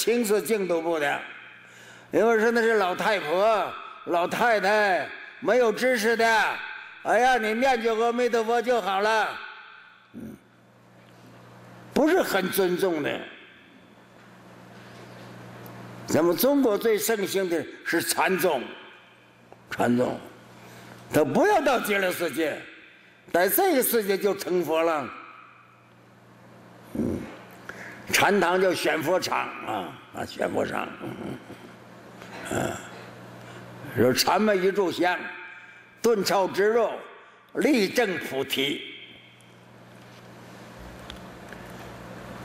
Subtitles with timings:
[0.00, 1.20] 青色净土部的，
[2.10, 3.70] 因为说那是老太婆、
[4.06, 5.06] 老太太，
[5.40, 6.26] 没有知识的。
[7.02, 9.28] 哎呀，你念句阿弥陀佛就好了，
[10.14, 10.20] 嗯，
[11.92, 13.20] 不是很尊重的。
[16.06, 18.62] 咱们中国最盛行的是禅宗，
[19.70, 20.18] 禅宗，
[21.12, 22.58] 他不要到极乐世界，
[23.34, 25.08] 在这个世界就成佛了。
[26.94, 27.20] 嗯，
[28.20, 30.86] 禅堂叫选佛场啊啊，选佛场，
[32.52, 32.70] 嗯，
[33.96, 35.18] 说禅门一炷香。
[36.02, 36.92] 顿超之肉，
[37.54, 38.94] 立正菩提。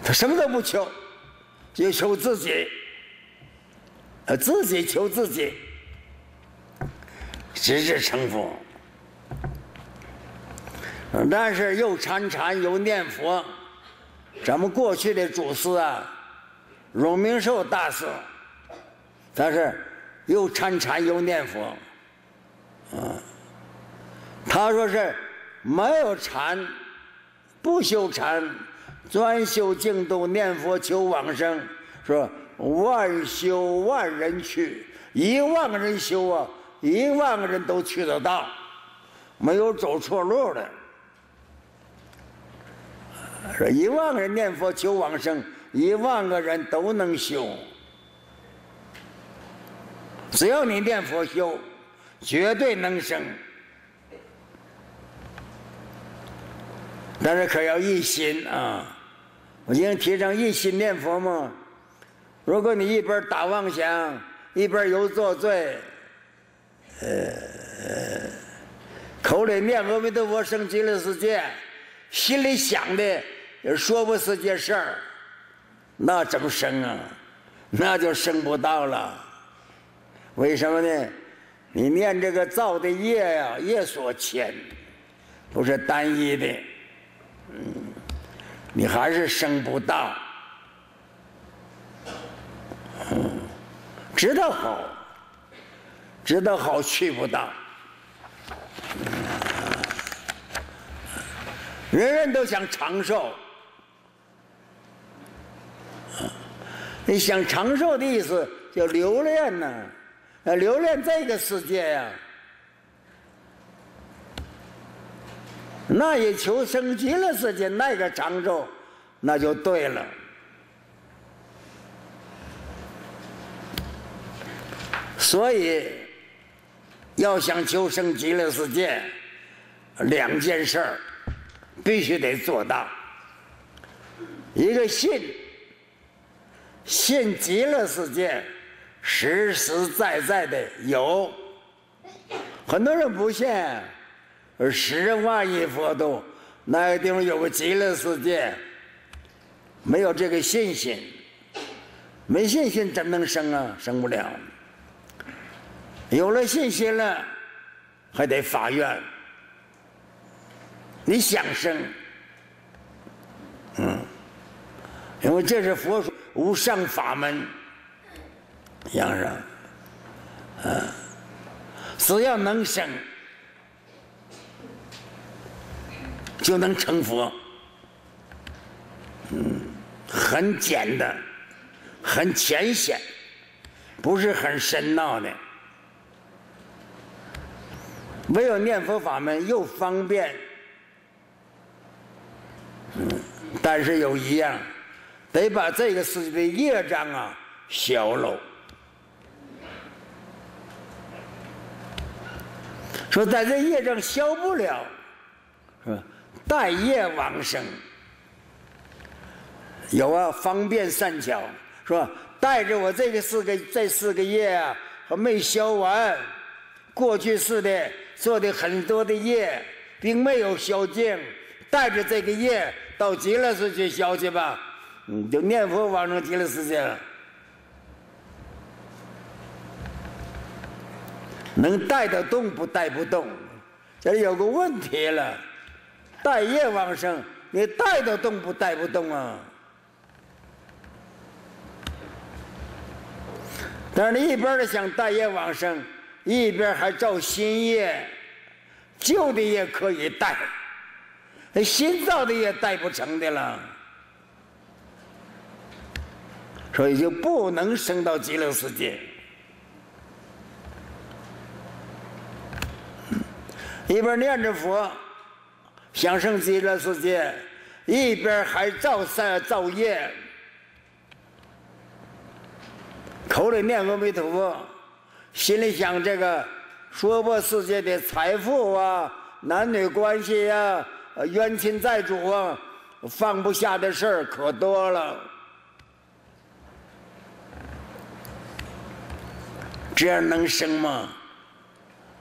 [0.01, 0.89] 他什么都不求，
[1.73, 2.69] 就求自己，
[4.27, 5.53] 呃，自己求自己，
[7.53, 8.55] 直至成佛。
[11.29, 13.43] 但是又禅禅又念佛，
[14.43, 16.03] 咱们过去的祖师啊，
[16.91, 18.05] 荣明寿大师，
[19.33, 19.73] 他是
[20.25, 21.61] 又禅禅又念佛，
[22.91, 23.15] 啊。
[24.47, 25.15] 他说是
[25.63, 26.65] 没有禅，
[27.61, 28.47] 不修禅，
[29.09, 31.59] 专修净土念佛求往生，
[32.05, 36.47] 说万修万人去，一万个人修啊，
[36.81, 38.45] 一万个人都去得到，
[39.39, 40.69] 没有走错路的。
[43.53, 47.57] 说一万个人念佛求往生，一万个人都能修，
[50.31, 51.57] 只要你念佛修，
[52.21, 53.21] 绝对能生。
[57.23, 58.85] 但是可要一心啊！
[59.65, 61.51] 我今天提倡一心念佛嘛。
[62.43, 64.21] 如果你一边打妄想，
[64.53, 65.75] 一边又作罪，
[67.01, 67.31] 呃，
[69.23, 71.41] 口里念阿弥陀佛升极乐世界，
[72.11, 73.23] 心里想的
[73.65, 74.99] 也说不是件事儿，
[75.97, 76.99] 那怎么生啊？
[77.71, 79.11] 那就生不到了。
[80.35, 81.09] 为什么呢？
[81.71, 84.53] 你念这个造的业呀，业所牵，
[85.51, 86.45] 不是单一的。
[87.53, 87.73] 嗯，
[88.71, 90.15] 你还是生不到。
[93.09, 93.39] 嗯，
[94.15, 94.79] 知道好，
[96.23, 97.49] 知道好去不到。
[101.89, 103.33] 人人都想长寿，
[107.05, 109.85] 你想长寿的意思叫留恋呢？
[110.43, 112.09] 留恋这个世界呀。
[115.87, 118.67] 那也求生极乐世界那个长寿，
[119.19, 120.05] 那就对了。
[125.17, 125.87] 所以，
[127.15, 129.01] 要想求生极乐世界，
[129.99, 130.99] 两件事儿
[131.83, 132.87] 必须得做到：
[134.53, 135.21] 一个信，
[136.85, 138.41] 信极乐世界
[139.01, 141.31] 实实在在的有，
[142.65, 143.47] 很多人不信。
[144.57, 146.23] 而十万亿佛都，
[146.63, 148.53] 那个地方有个极乐世界，
[149.83, 151.11] 没有这个信心，
[152.25, 153.75] 没信心怎么能生啊？
[153.77, 154.31] 生不了。
[156.09, 157.21] 有了信心了，
[158.13, 158.97] 还得发愿。
[161.03, 161.77] 你想生，
[163.79, 163.99] 嗯，
[165.21, 167.45] 因为这是佛说无上法门，
[168.93, 169.37] 想生，
[170.63, 170.81] 嗯，
[171.97, 172.87] 只要能生。
[176.41, 177.33] 就能成佛，
[179.31, 179.61] 嗯，
[180.07, 181.17] 很简单，
[182.03, 183.01] 很浅显，
[183.99, 185.33] 不是很深奥的。
[188.27, 190.35] 没有念佛法门又方便，
[192.93, 193.09] 嗯，
[193.59, 194.55] 但是有一样，
[195.35, 197.37] 得把这个世界的业障啊
[197.67, 198.39] 消了。
[203.09, 204.85] 说在这业障消不了，
[205.83, 206.03] 是吧？
[206.47, 207.61] 待业往生，
[209.89, 211.41] 有啊，方便善巧，
[211.85, 212.09] 是吧？
[212.39, 214.73] 带着我这个四个这四个业啊，
[215.09, 216.17] 还没消完，
[216.93, 219.61] 过去式的做的很多的业，
[219.99, 221.17] 并没有消尽，
[221.69, 224.57] 带着这个业到极乐世界消去吧，
[225.07, 226.83] 嗯，就念佛往生极乐世界，
[231.53, 233.27] 能带得动不带不动，
[233.99, 235.37] 这有个问题了。
[236.23, 239.37] 带业往生，你带得动不带不动啊？
[243.93, 245.83] 但是你一边的想带业往生，
[246.23, 248.09] 一边还造新业，
[248.97, 250.35] 旧的也可以带，
[251.53, 253.59] 那新造的也带不成的了。
[256.75, 258.99] 所以就不能升到极乐世界。
[263.87, 264.91] 一边念着佛，
[265.93, 267.33] 想升极乐世界，
[267.85, 270.11] 一边还造善造业，
[273.29, 274.57] 口里念阿弥陀佛，
[275.31, 276.45] 心里想这个
[276.91, 280.85] 娑婆世界的财富啊、男女关系呀、
[281.31, 282.59] 冤亲债主啊，
[283.07, 285.15] 放不下的事儿可多了。
[289.95, 291.09] 这样能生吗？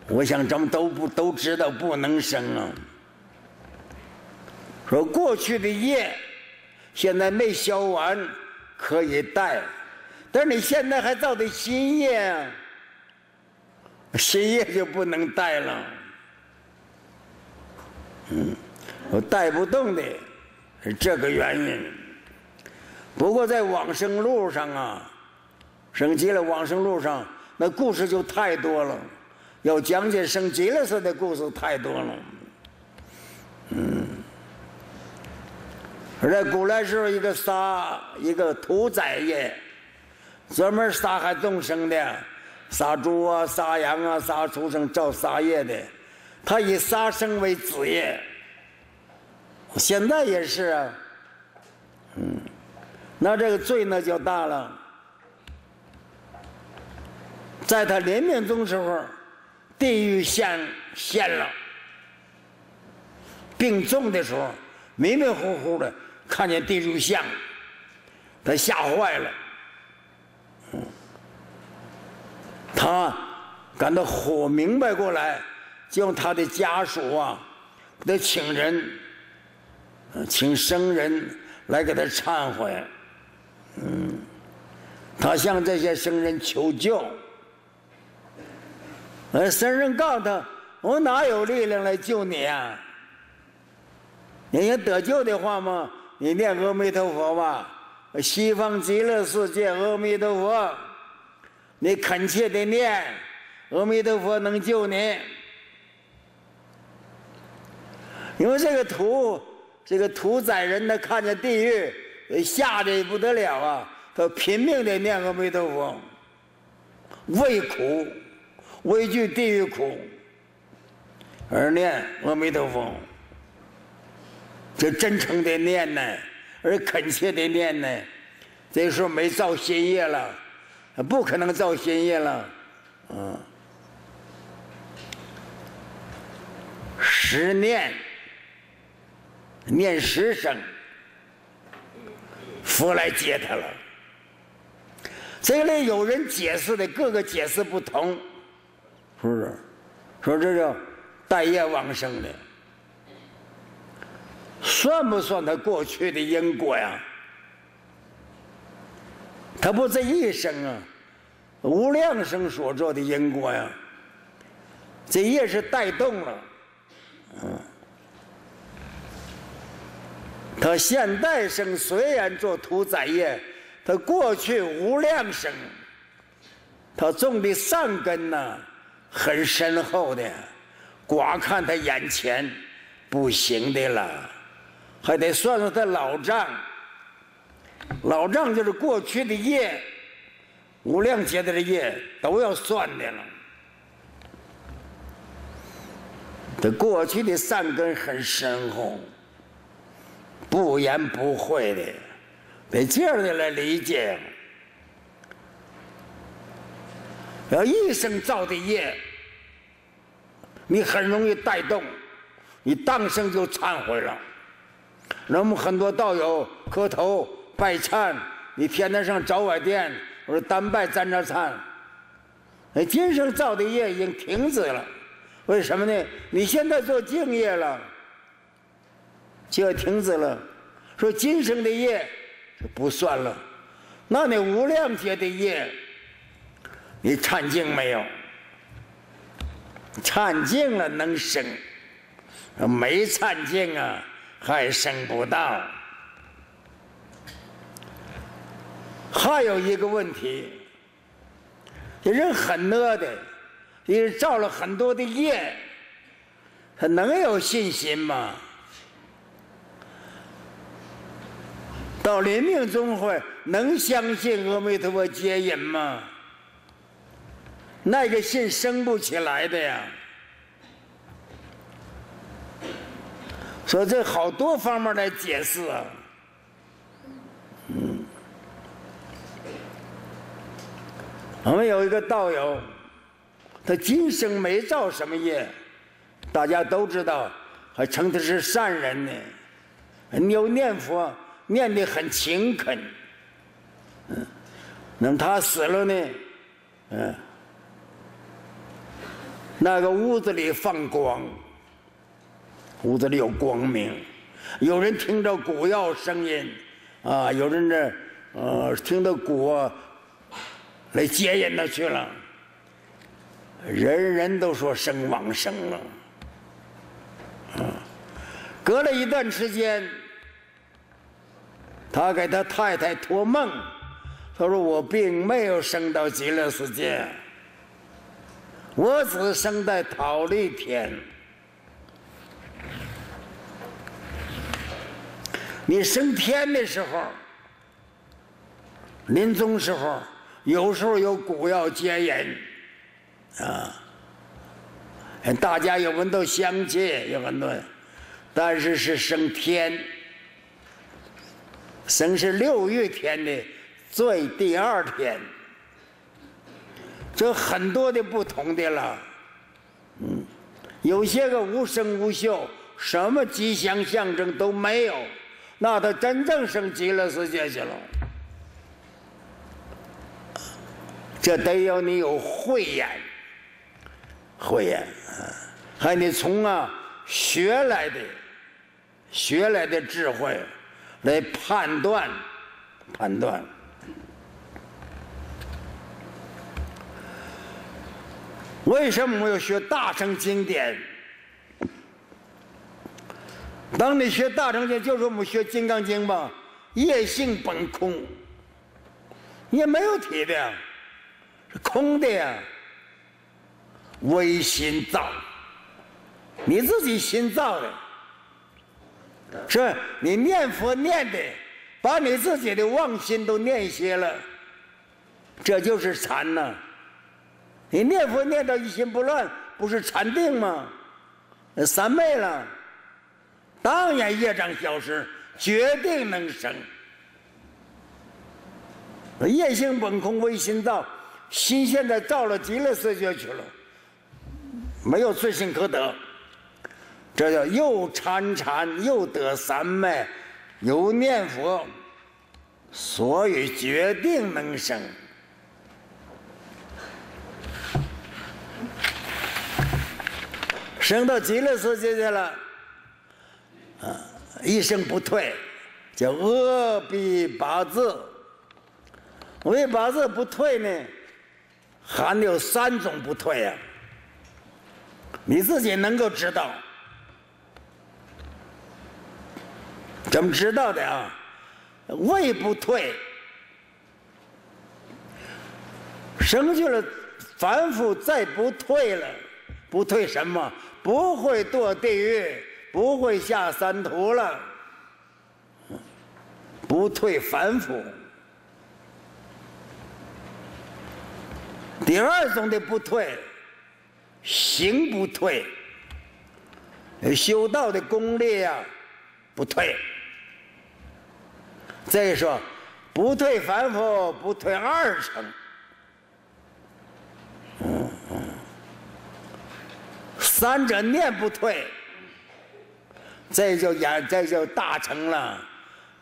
[0.06, 2.68] 我想咱们都不都知道不能生啊。
[4.86, 6.14] 说过去的业
[6.92, 8.18] 现在没消完，
[8.76, 9.62] 可以带，
[10.30, 12.46] 但是你现在还造的新业，
[14.14, 15.86] 新业就不能带了。
[18.30, 18.54] 嗯，
[19.10, 20.02] 我带不动的
[20.82, 21.92] 是这个原因。
[23.16, 25.10] 不过在往生路上啊，
[25.92, 27.26] 升级了往生路上，
[27.56, 28.96] 那故事就太多了。
[29.62, 32.14] 要讲解升极乐世的故事太多了，
[33.70, 34.06] 嗯，
[36.20, 39.56] 而在古来时候，一个杀一个屠宰业，
[40.50, 42.16] 专门杀害众生的，
[42.68, 45.74] 杀猪啊、杀羊啊、杀畜生造杀业的，
[46.44, 48.20] 他以杀生为职业。
[49.76, 50.92] 现在也是啊，
[52.16, 52.36] 嗯，
[53.18, 54.70] 那这个罪呢就大了，
[57.66, 59.04] 在他临命终时候。
[59.76, 60.60] 地狱现
[60.94, 61.48] 现了，
[63.58, 64.48] 病重的时候，
[64.94, 65.92] 迷迷糊糊的
[66.28, 67.22] 看见地狱像，
[68.44, 69.30] 他吓坏了，
[72.74, 73.14] 他
[73.76, 75.42] 感到火明白过来，
[75.90, 77.42] 叫他的家属啊，
[78.06, 78.90] 给他请人，
[80.28, 82.84] 请生人来给他忏悔，
[83.82, 84.16] 嗯，
[85.18, 87.04] 他向这些生人求救。
[89.34, 90.46] 呃，僧人告诉他
[90.80, 92.78] ：“我哪有力量来救你啊？
[94.52, 97.68] 你要得救的话嘛，你念阿弥陀佛吧，
[98.22, 100.72] 西方极乐世界阿弥陀佛，
[101.80, 103.04] 你恳切的念，
[103.70, 105.18] 阿弥陀佛能救你。
[108.38, 109.42] 因为这个屠，
[109.84, 113.92] 这个屠宰人他看见地狱，吓得不得了啊！
[114.14, 115.96] 他拼命的念阿弥陀佛，
[117.26, 118.06] 畏苦。”
[118.84, 119.98] 畏惧地狱苦，
[121.50, 122.94] 而念阿弥陀佛，
[124.76, 126.16] 这真诚的念呢，
[126.62, 127.88] 而恳切的念呢。
[128.70, 130.34] 这时候没造新业了，
[131.08, 132.48] 不可能造新业了，
[133.08, 133.40] 嗯。
[137.00, 137.92] 十念，
[139.64, 140.56] 念十声，
[142.62, 143.64] 佛来接他了。
[145.40, 148.16] 这里有人解释的，各个解释不同。
[149.24, 149.52] 是不是？
[150.20, 150.76] 说这叫
[151.26, 152.28] 待业往生的，
[154.60, 157.00] 算不算他过去的因果呀？
[159.62, 160.76] 他不这一生啊，
[161.62, 163.70] 无量生所做的因果呀。
[165.06, 166.38] 这业是带动了，
[167.42, 167.58] 嗯。
[170.60, 173.40] 他现代生虽然做屠宰业，
[173.86, 175.50] 他过去无量生，
[176.94, 178.58] 他种的善根呢？
[179.16, 180.28] 很深厚的，
[181.06, 182.50] 光看他眼前
[183.08, 184.28] 不行的了，
[185.00, 186.48] 还得算算他老账。
[188.02, 189.80] 老账就是过去的业，
[190.82, 193.22] 无量劫的这业都要算的了。
[196.60, 198.98] 他过去的善根很深厚，
[200.50, 201.92] 不言不讳的，
[202.70, 204.18] 得这样的来理解。
[207.50, 208.96] 要一生造的业，
[210.66, 211.82] 你很容易带动，
[212.62, 214.16] 你当生就忏悔了。
[215.26, 218.14] 那么很多道友磕头拜忏，
[218.54, 219.92] 你天天上早晚殿，
[220.26, 221.52] 我说单拜沾着忏，
[222.74, 224.84] 哎，今生造的业已经停止了。
[225.46, 226.06] 为什么呢？
[226.30, 227.78] 你现在做净业了，
[229.50, 230.38] 就要停止了。
[230.96, 232.08] 说今生的业
[232.60, 233.36] 就不算了，
[234.08, 235.70] 那你无量劫的业。
[237.02, 238.02] 你忏净没有？
[240.02, 241.44] 颤净了能生，
[242.68, 244.02] 没颤净啊，
[244.40, 245.60] 还生不到。
[249.12, 250.50] 还有一个问题，
[252.02, 253.16] 这人很恶的，
[253.86, 255.54] 也造了很多的业，
[256.76, 258.34] 他能有信心吗？
[262.02, 266.02] 到临命终会能相信阿弥陀佛接引吗？
[267.84, 269.82] 那个信生不起来的呀。
[273.66, 275.84] 所以这好多方面来解释啊。
[277.68, 278.04] 嗯，
[281.42, 282.58] 我们有一个道友，
[283.64, 285.48] 他今生没造什么业，
[286.32, 287.30] 大家都知道，
[287.74, 289.12] 还称他是善人呢。
[290.30, 291.12] 有念佛，
[291.46, 292.78] 念的很勤恳。
[294.08, 294.26] 嗯，
[294.98, 296.08] 那么他死了呢？
[296.90, 297.14] 嗯，
[299.58, 301.22] 那个屋子里放光。
[302.82, 303.94] 屋子里有光明，
[304.60, 306.52] 有人听着鼓要声音，
[307.02, 307.92] 啊，有人这
[308.34, 309.56] 呃听到鼓
[310.92, 312.06] 来接引他去了，
[313.66, 315.80] 人人都说生往生了，
[317.56, 317.72] 啊，
[318.62, 319.88] 隔了一段时间，
[321.90, 323.50] 他给他太太托梦，
[324.36, 327.02] 他说我并没有升到极乐世界，
[328.74, 330.92] 我只生在桃李天。
[335.66, 337.04] 你升天的时候，
[339.06, 340.02] 临终时候，
[340.42, 342.36] 有时候有古药接引，
[343.42, 343.82] 啊，
[345.40, 347.50] 大家有闻到香气，有很多，
[348.34, 349.82] 但是是升天，
[351.86, 353.42] 升是六月天的
[353.90, 355.18] 最第二天，
[357.14, 358.98] 这很多的不同的了，
[360.00, 360.24] 嗯，
[360.82, 364.94] 有些个无声无秀，什么吉祥象征都没有。
[365.58, 367.74] 那他真正升极乐世界去了，
[371.22, 372.88] 这得要你有慧眼，
[374.36, 375.30] 慧眼啊，
[375.78, 376.68] 还得从啊
[377.06, 378.00] 学来的，
[379.12, 380.38] 学来的智慧
[381.02, 382.10] 来判断，
[382.92, 383.42] 判断。
[388.64, 390.76] 为什么我要学大乘经典？
[393.78, 396.30] 当你学大乘经，就是我们学《金刚经》吧，
[396.74, 398.06] 业性本空，
[399.50, 400.52] 也没有体的，
[401.52, 402.34] 是空的呀。
[404.00, 405.10] 唯心造，
[406.44, 407.72] 你自己心造的，
[409.48, 411.18] 是你念佛念的，
[411.80, 414.14] 把你自己的妄心都念歇了，
[415.42, 416.54] 这就是禅呐。
[417.74, 419.28] 你念佛念到一心不乱，
[419.58, 420.64] 不是禅定吗？
[421.66, 422.46] 三昧了。
[423.60, 425.04] 当然，业障消失，
[425.36, 426.54] 决定能生。
[429.26, 430.86] 业性本空，唯心造，
[431.30, 433.42] 心现在造了极乐世界去了，
[434.84, 435.92] 没有罪行可得。
[437.16, 440.06] 这叫又参禅又得三昧，
[440.60, 441.66] 又念佛，
[442.70, 444.80] 所以决定能生。
[450.84, 452.30] 升到极乐世界去了。
[453.80, 453.96] 啊，
[454.42, 455.34] 一生不退，
[455.96, 457.98] 叫阿鼻八字。
[459.44, 460.84] 为八字不退呢，
[461.82, 463.54] 含有三种不退呀。
[465.24, 466.50] 你自己能够知道，
[470.10, 471.10] 怎么知道的啊？
[471.86, 472.94] 胃不退，
[476.20, 476.84] 生去了，
[477.38, 479.08] 反复再不退了，
[479.70, 480.52] 不退什么？
[480.84, 482.44] 不会堕地狱。
[482.74, 484.36] 不会下三途了，
[486.66, 487.80] 不退反腐。
[491.86, 493.16] 第二种的不退，
[494.24, 495.46] 行不退，
[497.14, 498.58] 修道的功力呀
[499.36, 499.76] 不退。
[501.84, 502.40] 再说，
[502.92, 505.24] 不退反腐，不退二乘，
[507.60, 508.20] 嗯嗯，
[510.44, 511.66] 三者念不退。
[513.30, 515.40] 这就演，这就大成了，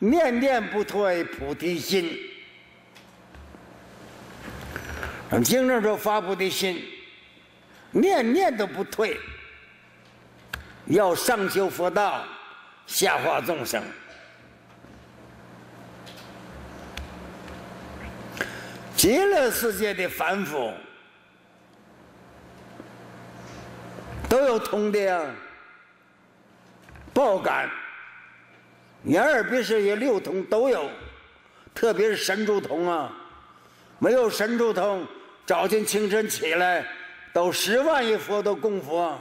[0.01, 2.19] 念念不退菩提心。
[5.45, 6.85] 经上说发菩提心，
[7.93, 9.17] 念念都不退，
[10.87, 12.25] 要上修佛道，
[12.89, 13.81] 下化众生。
[18.97, 20.73] 极乐世界的凡夫
[24.33, 25.21] 都有通的呀。
[27.12, 27.69] 爆感，
[29.05, 30.89] 眼耳鼻舌也六通都有，
[31.75, 33.12] 特别是神足通啊，
[33.99, 35.07] 没有神足通，
[35.45, 36.83] 早晨清晨起来，
[37.35, 39.19] 都十万亿佛都供佛，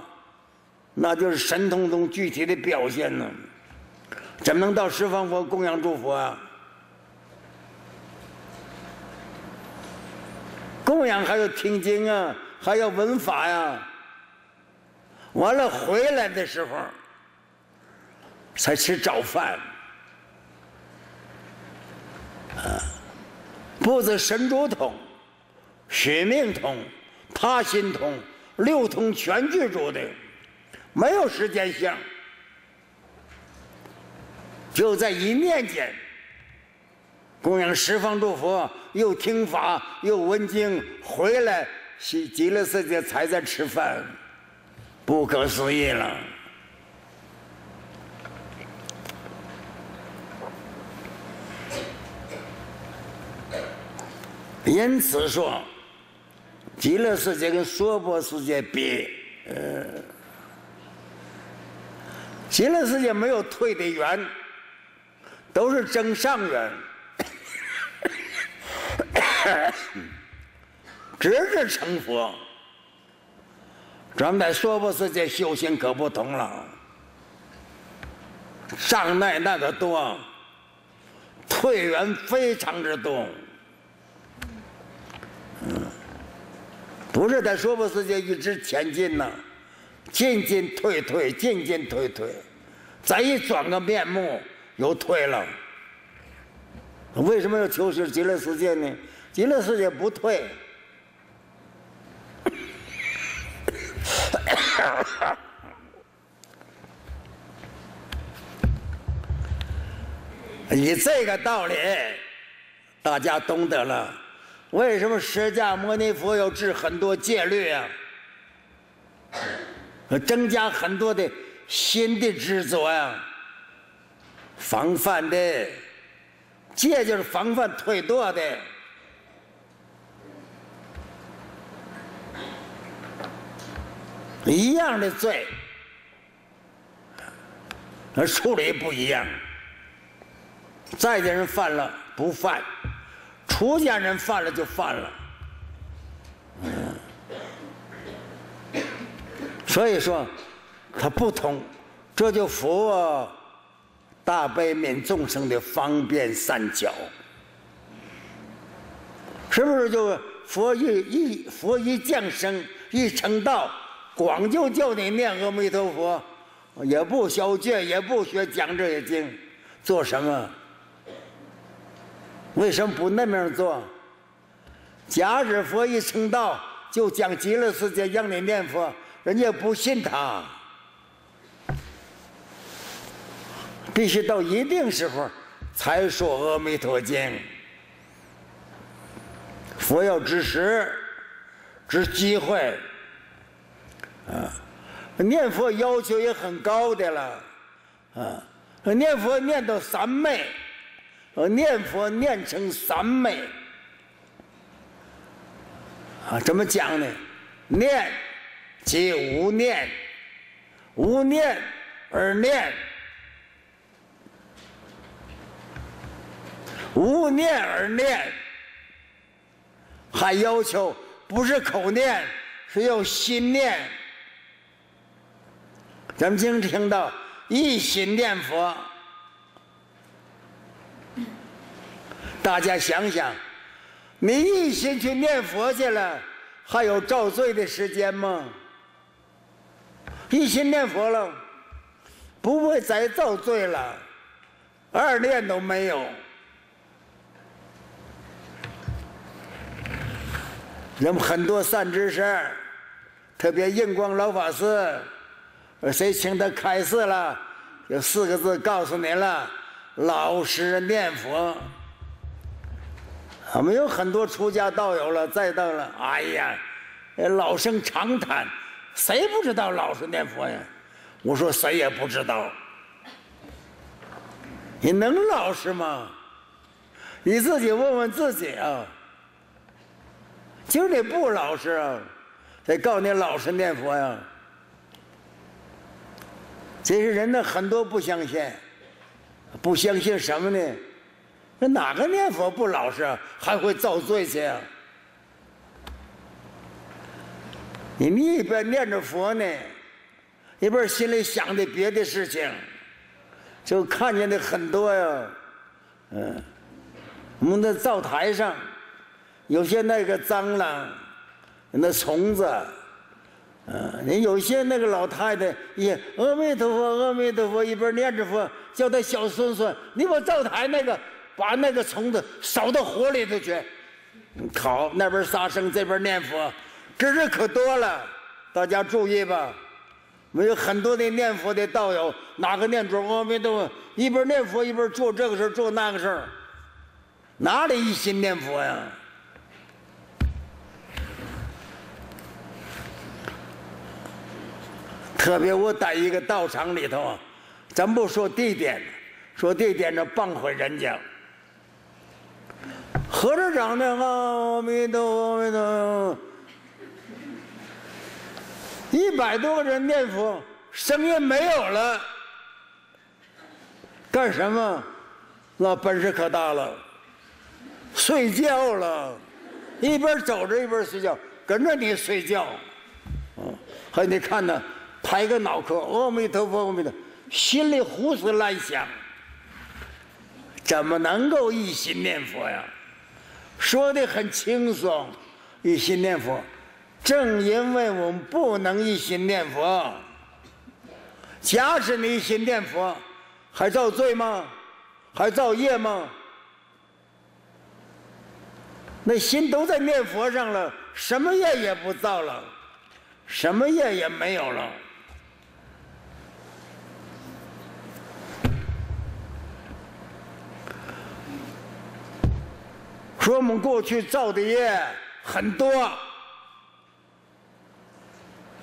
[0.93, 3.29] 那就是神通中具体的表现呢。
[4.37, 6.37] 怎么能到十方佛供养诸佛啊？
[10.85, 13.89] 供养还要听经啊，还要闻法呀。
[15.33, 16.77] 完了回来的时候，
[18.55, 19.57] 才吃早饭。
[22.57, 22.77] 啊，
[23.79, 24.93] 不止神足通、
[25.89, 26.77] 血命通、
[27.33, 28.19] 他心通，
[28.57, 30.01] 六通全具足的，
[30.93, 31.91] 没有时间性，
[34.73, 35.93] 就在一念间。
[37.41, 44.03] 供养十方诸佛，又听法，又闻经，回来极极乐世界才在吃饭，
[45.05, 46.17] 不可思议了。
[54.63, 55.61] 因此说，
[56.77, 59.09] 极乐世界跟娑婆世界比，
[59.47, 59.85] 呃，
[62.49, 64.25] 极乐世界没有退的缘，
[65.51, 66.71] 都是增上缘。
[71.19, 72.33] 直至成佛，
[74.15, 76.65] 咱们在娑婆世界修行可不同了，
[78.87, 80.17] 障碍那个多，
[81.49, 83.25] 退缘非常之多。
[85.63, 85.85] 嗯，
[87.11, 89.31] 不是在娑婆世界一直前进呢，
[90.11, 92.33] 进进退退，进进退退，
[93.01, 94.39] 再一转个面目
[94.75, 95.45] 又退了。
[97.15, 98.93] 为什么要求是极乐世界呢？
[99.31, 100.43] 极乐世界不退，
[110.71, 111.75] 以这个道理，
[113.01, 114.13] 大家懂得了。
[114.71, 117.87] 为什么释迦牟尼佛要治很多戒律啊？
[120.25, 121.29] 增加很多的
[121.67, 123.15] 新的执着呀，
[124.57, 125.67] 防范的
[126.73, 128.57] 戒就是防范退堕的。
[134.45, 135.45] 一样的罪，
[138.15, 139.25] 而处理不一样。
[140.97, 142.61] 在家人犯了不犯，
[143.47, 145.11] 出家人犯了就犯了。
[149.67, 150.27] 所以说，
[150.99, 151.61] 它不同，
[152.15, 153.29] 这就佛
[154.25, 156.91] 大悲悯众生的方便善巧，
[159.49, 159.89] 是不是？
[159.89, 163.71] 就佛一一佛一降生一成道。
[164.15, 166.21] 光就叫你念阿弥陀佛，
[166.83, 169.37] 也不消戒，也不学讲这些经，
[169.83, 170.49] 做什么？
[172.55, 173.81] 为什么不那么样做？
[175.07, 176.59] 假使佛一成道，
[176.91, 178.93] 就讲极乐世界让你念佛，
[179.23, 180.43] 人家不信他。
[183.93, 185.29] 必须到一定时候
[185.73, 187.39] 才说阿弥陀经。
[189.77, 190.93] 佛要知时，
[191.89, 192.77] 知机会。
[194.31, 194.51] 啊，
[195.17, 197.43] 念佛要求也很高的了，
[198.15, 198.41] 啊，
[198.93, 200.45] 念佛念到三昧，
[201.33, 203.37] 呃，念佛念成三昧，
[206.29, 207.05] 啊，怎么讲呢？
[207.67, 208.09] 念
[208.85, 209.89] 即无念，
[210.95, 211.61] 无念
[212.09, 212.73] 而念，
[216.93, 218.31] 无念而念，
[220.11, 220.95] 还要求
[221.27, 222.25] 不是口念，
[222.67, 223.79] 是要心念。
[226.21, 227.11] 咱们经常听到
[227.47, 228.77] 一心念佛，
[232.43, 233.33] 大家想想，
[234.19, 236.19] 你一心去念佛去了，
[236.63, 238.45] 还有造罪的时间吗？
[240.29, 241.33] 一心念佛了，
[242.39, 243.97] 不会再造罪了，
[244.91, 246.05] 二念都没有。
[250.99, 252.47] 人们很多善知识，
[253.39, 254.99] 特别印光老法师。
[255.89, 257.39] 谁请他开示了？
[257.87, 259.49] 有四个字告诉你了：
[259.95, 261.55] 老实念佛。
[263.53, 266.57] 我们有很多出家道友了，再到了，哎呀，
[267.17, 268.47] 老生常谈，
[268.95, 270.57] 谁不知道老实念佛呀？
[271.21, 272.49] 我说谁也不知道。
[274.79, 276.07] 你能老实吗？
[277.23, 278.85] 你自己问问自己啊。
[280.65, 281.99] 今儿你不老实啊，
[282.65, 284.17] 得告你老实念佛呀？
[286.83, 288.43] 这些人呢，很多不相信，
[289.61, 290.75] 不相信什么呢？
[291.59, 293.05] 那哪个念佛不老实，
[293.39, 294.57] 还会造罪去啊？
[297.97, 299.45] 你们一边念着佛呢，
[300.59, 302.51] 一边心里想的别的事情，
[303.63, 305.27] 就看见的很多呀。
[306.09, 306.43] 嗯，
[307.37, 308.55] 我们的灶台上，
[309.45, 310.89] 有些那个蟑螂，
[311.69, 312.51] 那虫子，
[313.73, 320.99] 嗯，人有些那个老太太也阿弥陀佛，阿弥陀佛，一边念着佛，叫他小孙孙，你把灶台那个
[321.37, 323.57] 把那个虫子扫到火里头去。
[324.59, 326.51] 好，那边杀生，这边念佛，
[326.97, 328.05] 这人可多了，
[328.51, 329.53] 大家注意吧。
[330.33, 336.21] 没有很多的念佛的道友，哪个念珠阿弥陀佛，一边念佛一边做这个事做那个事，
[337.37, 338.79] 哪里一心念佛呀？
[345.21, 347.15] 特别我在一个道场里头，
[347.75, 348.81] 咱不说地点，
[349.35, 350.97] 说地点这谤毁人家。
[353.07, 356.17] 和尚长得阿弥陀佛，阿弥陀。
[358.89, 362.01] 一百多个人念佛，声音没有了，
[364.09, 364.83] 干什么？
[365.55, 366.73] 那本事可大了，
[367.93, 369.15] 睡觉了，
[369.81, 372.47] 一边走着一边睡觉，跟着你睡觉。
[373.37, 373.55] 嗯，
[373.91, 374.59] 还得看呢，
[375.01, 376.91] 拍个脑壳，阿弥陀佛，阿弥陀，
[377.29, 378.87] 心里胡思乱想，
[380.63, 382.63] 怎么能够一心念佛呀？
[383.57, 385.07] 说的很轻松，
[385.61, 386.41] 一心念佛。
[387.03, 389.91] 正因为我们不能一心念佛，
[391.41, 392.95] 假使你一心念佛，
[393.51, 394.45] 还造罪吗？
[395.13, 396.07] 还造业吗？
[399.03, 402.43] 那心都在念佛上了，什么业也不造了，
[403.25, 404.71] 什么业也没有了。
[413.21, 414.83] 说我们过去造的业
[415.23, 415.91] 很多，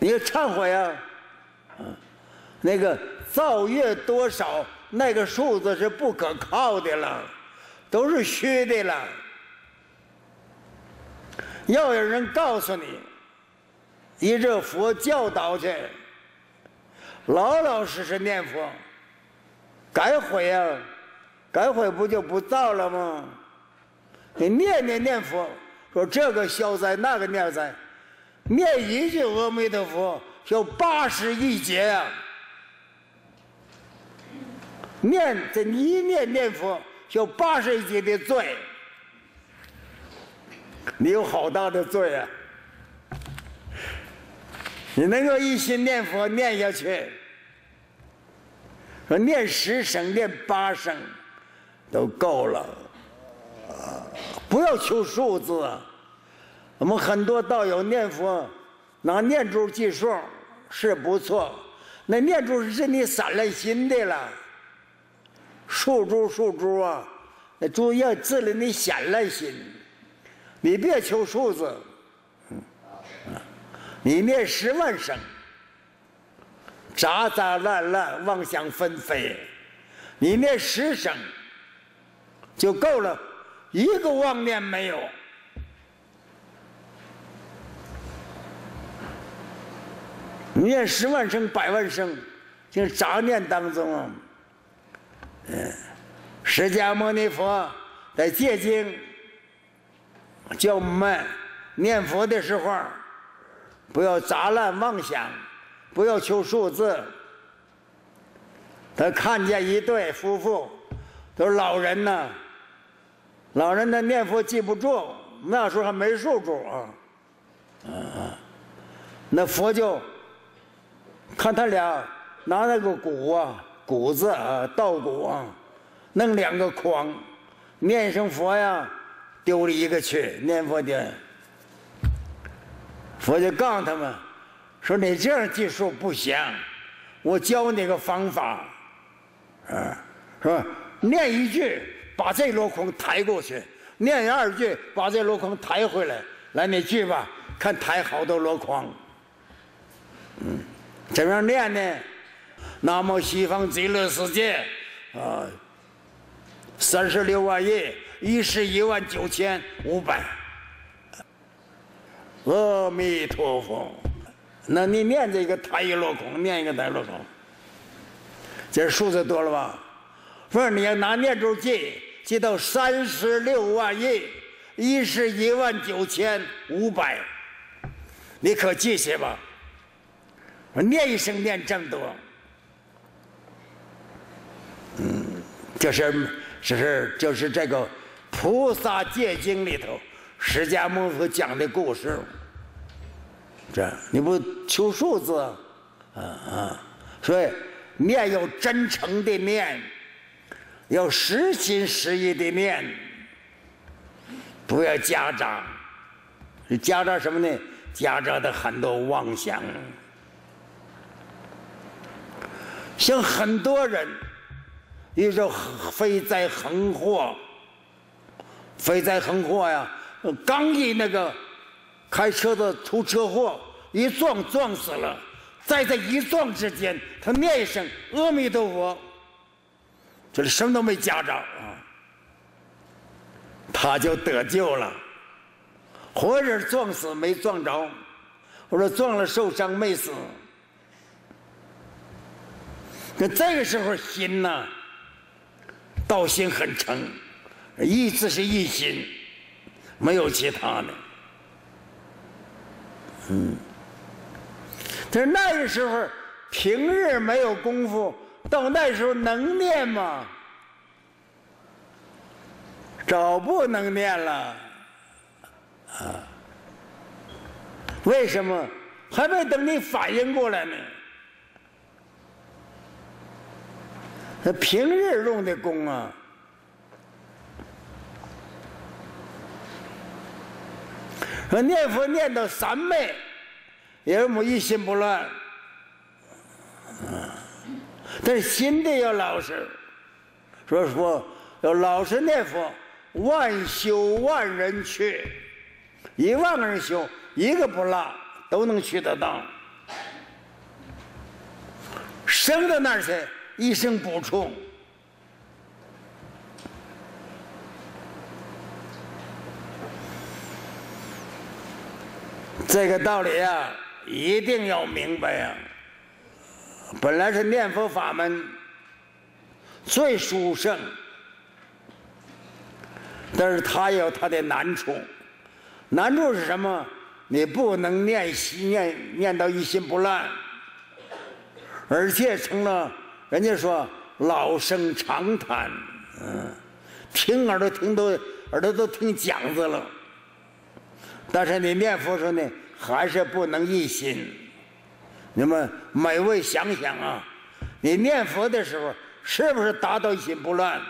[0.01, 0.93] 你要忏悔啊！
[2.61, 2.99] 那个
[3.31, 7.23] 造业多少，那个数字是不可靠的了，
[7.89, 9.05] 都是虚的了。
[11.67, 12.99] 要有人告诉你，
[14.19, 15.73] 依这佛教导去，
[17.27, 18.69] 老老实实念佛，
[19.93, 20.79] 改悔啊，
[21.53, 23.25] 改悔不就不造了吗？
[24.39, 25.51] 你念念念佛，
[25.93, 27.75] 说这个消灾，那个念灾，
[28.45, 32.05] 念一句阿弥陀佛，有八十亿劫呀！
[35.01, 38.57] 念这一念念佛，有八十亿劫的罪，
[40.97, 42.29] 你有好大的罪啊！
[44.95, 47.07] 你能够一心念佛念下去，
[49.09, 50.97] 说念十声、念八声，
[51.91, 52.65] 都够了。
[54.49, 55.53] 不要求数字，
[56.79, 58.49] 我们很多道友念佛，
[59.03, 60.15] 拿念珠计数
[60.71, 61.55] 是不错，
[62.07, 64.29] 那念珠是你散了心的了。
[65.67, 67.07] 数珠数珠啊，
[67.59, 69.55] 那珠要治了你显了心，
[70.63, 71.77] 你别求数字，
[74.03, 75.15] 你念十万声，
[76.97, 79.37] 杂杂乱乱妄想纷飞，
[80.19, 81.15] 你念十声
[82.57, 83.21] 就够了。
[83.71, 84.99] 一个妄念没有，
[90.55, 92.17] 念十万声、百万声，
[92.71, 94.11] 就杂念当中。
[95.47, 95.73] 嗯，
[96.43, 97.71] 释迦牟尼佛
[98.17, 98.99] 在戒经
[100.59, 101.25] 叫我们
[101.75, 102.81] 念佛的时候，
[103.93, 105.29] 不要杂乱妄想，
[105.93, 106.99] 不要求数字。
[108.97, 110.71] 他看见一对夫妇，
[111.37, 112.29] 都是老人呢。
[113.55, 115.07] 老人的念佛记不住，
[115.45, 116.89] 那时候还没数珠啊，
[117.87, 118.39] 啊，
[119.31, 120.01] 那佛就
[121.37, 122.05] 看他俩
[122.45, 125.45] 拿那个鼓啊，鼓子啊，稻鼓啊，
[126.13, 127.13] 弄两个筐，
[127.79, 128.89] 念一声佛呀，
[129.45, 131.13] 丢了一个去，念佛的，
[133.19, 134.15] 佛就告诉他们，
[134.81, 136.37] 说你这样计数不行，
[137.23, 138.65] 我教你个方法，
[139.69, 139.99] 啊，
[140.43, 140.65] 是吧？
[141.01, 141.95] 念一句。
[142.19, 143.63] 把这箩筐抬过去，
[143.97, 146.17] 念二句，把这箩筐抬回来。
[146.55, 148.93] 来，你去吧，看抬好多箩筐。
[150.41, 150.59] 嗯，
[151.15, 151.97] 怎么样念呢？
[152.81, 154.65] 南无西方极乐世界，
[155.13, 155.47] 啊，
[156.77, 160.25] 三十六万亿，一十一万九千五百。
[162.47, 163.95] 阿弥陀佛，
[164.67, 167.21] 那你念这个抬一箩筐，念一个抬箩筐，
[168.73, 169.79] 这数字多了吧？
[170.51, 172.03] 不是，你要拿念珠记。
[172.29, 174.23] 记到三十六万亿，
[174.77, 176.39] 一十一万九千
[176.69, 177.19] 五百，
[178.39, 179.39] 你可记下吧？
[180.75, 182.15] 我念一声念这么多，
[184.99, 185.25] 嗯，
[185.81, 186.29] 就是
[186.61, 187.89] 就是就是这个
[188.31, 189.99] 菩萨戒经里头
[190.39, 192.19] 释迦牟尼讲的故事。
[193.73, 195.41] 这你不求数字，
[196.15, 196.83] 啊啊！
[197.23, 197.49] 所以
[197.97, 199.81] 念要真诚的念，
[200.89, 202.85] 要实心实意的念，
[204.67, 205.63] 不要夹杂。
[206.83, 207.59] 夹杂什么呢？
[207.95, 209.63] 夹杂的很多妄想。
[212.97, 214.07] 像很多人，
[215.15, 215.49] 遇着
[215.93, 217.35] 飞灾横祸，
[218.77, 219.91] 飞灾横祸呀，
[220.45, 221.33] 刚一那个
[222.11, 223.61] 开车的出车祸，
[223.93, 225.17] 一撞撞死了，
[225.65, 228.99] 在这一撞之间，他念一声阿弥陀佛，
[230.33, 231.75] 这里什么都没夹着啊，
[233.73, 234.93] 他就得救了，
[236.15, 237.91] 活人撞死没撞着，
[238.69, 240.13] 我说撞了受伤没死。
[243.17, 244.67] 那这个时候心呢，
[246.07, 247.11] 道心很诚，
[247.79, 249.05] 意志是一心，
[249.99, 250.89] 没有其他的。
[253.31, 253.57] 嗯，
[255.11, 256.09] 但是那个时候
[256.51, 258.15] 平日没有功夫，
[258.51, 260.25] 到那时候能念吗？
[263.07, 264.57] 早不能念了，
[265.89, 266.15] 啊？
[268.05, 268.67] 为什么？
[269.11, 270.77] 还没等你反应过来呢。
[274.45, 276.13] 他平日用的功啊，
[281.51, 283.15] 说念佛念到三昧，
[284.05, 285.27] 也没一心不乱，
[288.25, 289.67] 但是心得要老实。
[290.67, 291.27] 说说
[291.61, 292.73] 要老实念佛，
[293.13, 295.27] 万修万人去，
[296.17, 298.13] 一万个人修，一个不落，
[298.51, 299.43] 都能去得到。
[302.27, 303.13] 生到那儿去。
[303.61, 304.53] 一生补充，
[312.69, 313.73] 这个道理啊，
[314.07, 315.57] 一定要明白呀。
[317.01, 318.45] 本来是念佛法门
[319.85, 320.79] 最殊胜，
[323.37, 324.97] 但是它有它的难处。
[325.89, 326.87] 难处是什么？
[327.31, 330.25] 你不能念心念念到一心不乱，
[331.89, 332.91] 而且成了。
[333.29, 335.71] 人家说老生常谈，
[336.23, 336.51] 嗯，
[337.13, 338.19] 听耳朵听都
[338.53, 339.87] 耳朵都听讲子了。
[341.31, 344.35] 但是你念佛时候呢，还是不能一心。
[345.39, 347.23] 你们每位想想啊，
[347.81, 350.81] 你念佛的时候是不是达到一心不乱？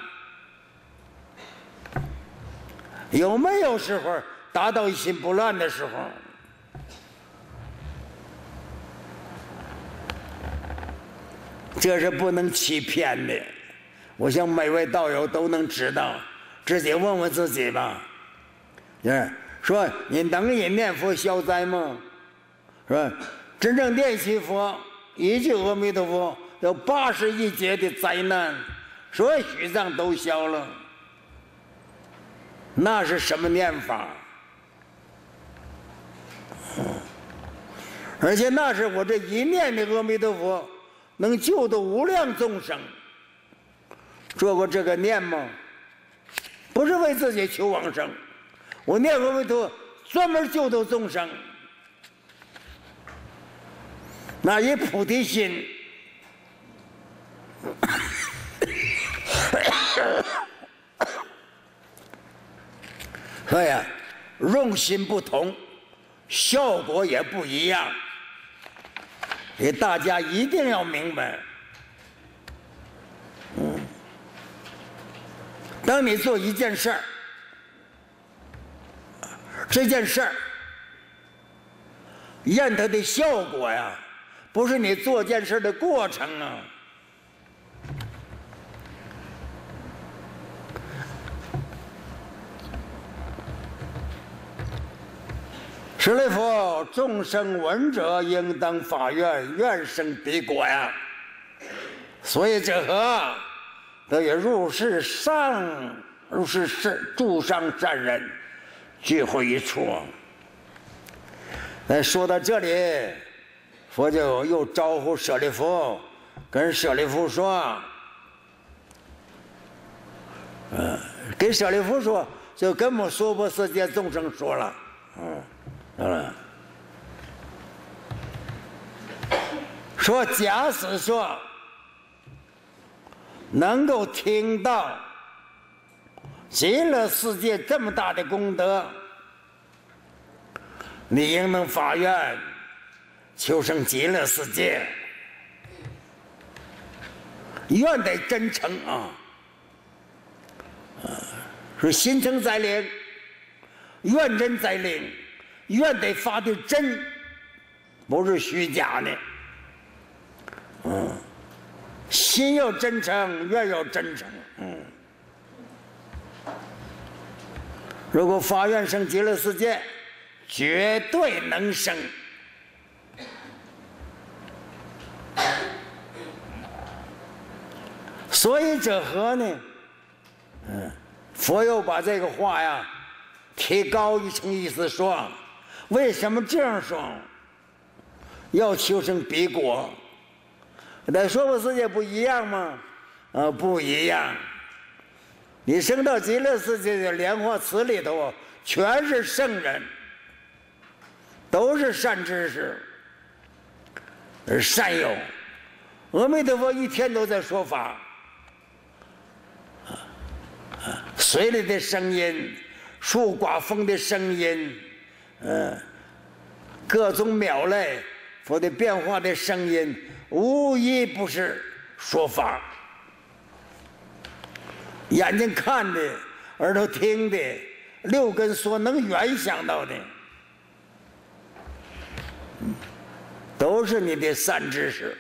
[3.11, 4.19] 有没有时候
[4.51, 5.91] 达到一心不乱的时候？
[11.79, 13.39] 这是不能欺骗的，
[14.17, 16.19] 我想每位道友都能知道，
[16.65, 18.01] 直接问问自己吧。
[19.03, 19.31] 是
[19.61, 21.99] 说你能以念佛消灾吗？
[22.89, 23.13] 是吧？
[23.61, 24.77] 真正念起佛，
[25.17, 28.55] 一句阿弥陀佛，有八十一劫的灾难，
[29.13, 30.67] 所有虚障都消了。
[32.75, 34.09] 那是什么念法？
[38.21, 40.69] 而且那是我这一念的阿弥陀佛。
[41.21, 42.79] 能救度无量众生，
[44.37, 45.37] 做过这个念吗？
[46.73, 48.09] 不是为自己求往生，
[48.85, 49.75] 我念阿弥陀佛，
[50.09, 51.29] 专门救度众生。
[54.49, 55.63] 那一菩提心，
[63.47, 63.69] 所以
[64.39, 65.55] 用心不同，
[66.31, 67.93] 效果也不一样。
[69.59, 71.39] 给大家一定要明白，
[73.59, 73.79] 嗯，
[75.85, 77.05] 当你做一件事儿，
[79.69, 80.33] 这件事儿
[82.45, 83.95] 验它的效果呀，
[84.59, 86.59] 不是你做件事的过程啊。
[95.97, 100.93] 舍利弗，众生闻者应当发愿，愿生彼国呀。
[102.25, 103.33] 所以这何
[104.09, 105.95] 得以入世上，
[106.29, 108.29] 入世善诸上善人
[109.01, 109.87] 聚会一处。
[111.87, 113.15] 那说到这里，
[113.99, 115.99] 佛就又招呼舍利弗，
[116.49, 117.77] 跟舍利弗说
[120.71, 120.97] ：“嗯，
[121.37, 124.75] 跟舍利弗说，就跟我们娑婆世界众生说了，
[125.19, 125.43] 嗯。”
[125.99, 126.33] 嗯，
[129.97, 131.37] 说假使说
[133.51, 134.97] 能够听到
[136.49, 138.87] 极乐世界这么大的功德，
[141.09, 142.39] 你应能发愿
[143.39, 144.85] 求生极乐世界，
[147.69, 149.09] 愿得真诚啊！
[151.81, 152.85] 是心诚则灵，
[154.03, 155.09] 愿真则灵，
[155.69, 157.01] 愿得发的真，
[158.09, 159.19] 不是虚假的。
[160.83, 161.17] 嗯，
[162.11, 164.27] 心要真诚，愿要真诚。
[164.57, 164.85] 嗯，
[168.11, 169.81] 如果发愿生极乐世界，
[170.49, 171.97] 绝对能生。
[178.31, 179.59] 所以者何呢？
[180.69, 180.91] 嗯。
[181.35, 182.85] 佛又把这个话呀
[183.55, 185.31] 提高一层意思说：
[185.89, 187.01] 为什么这样说？
[188.53, 189.89] 要求生彼国，
[191.05, 192.79] 那娑婆世界不一样吗？
[193.33, 194.35] 啊，不一样。
[195.65, 198.33] 你升到极乐世界的莲花池里头，
[198.65, 199.83] 全是圣人，
[201.51, 202.83] 都是善知识、
[204.51, 205.15] 而善友。
[206.13, 207.97] 阿弥陀佛一天都在说法。
[211.17, 212.57] 水里的声音，
[213.01, 214.75] 树刮风的声音，
[215.43, 215.79] 嗯，
[216.87, 217.99] 各种鸟类
[218.45, 219.95] 佛的变化的声音，
[220.31, 221.63] 无一不是
[221.99, 222.63] 说法。
[225.11, 226.15] 眼睛看的，
[226.59, 227.39] 耳朵听的，
[228.05, 229.95] 六根所能原想到的，
[233.69, 235.15] 都是你的善知识。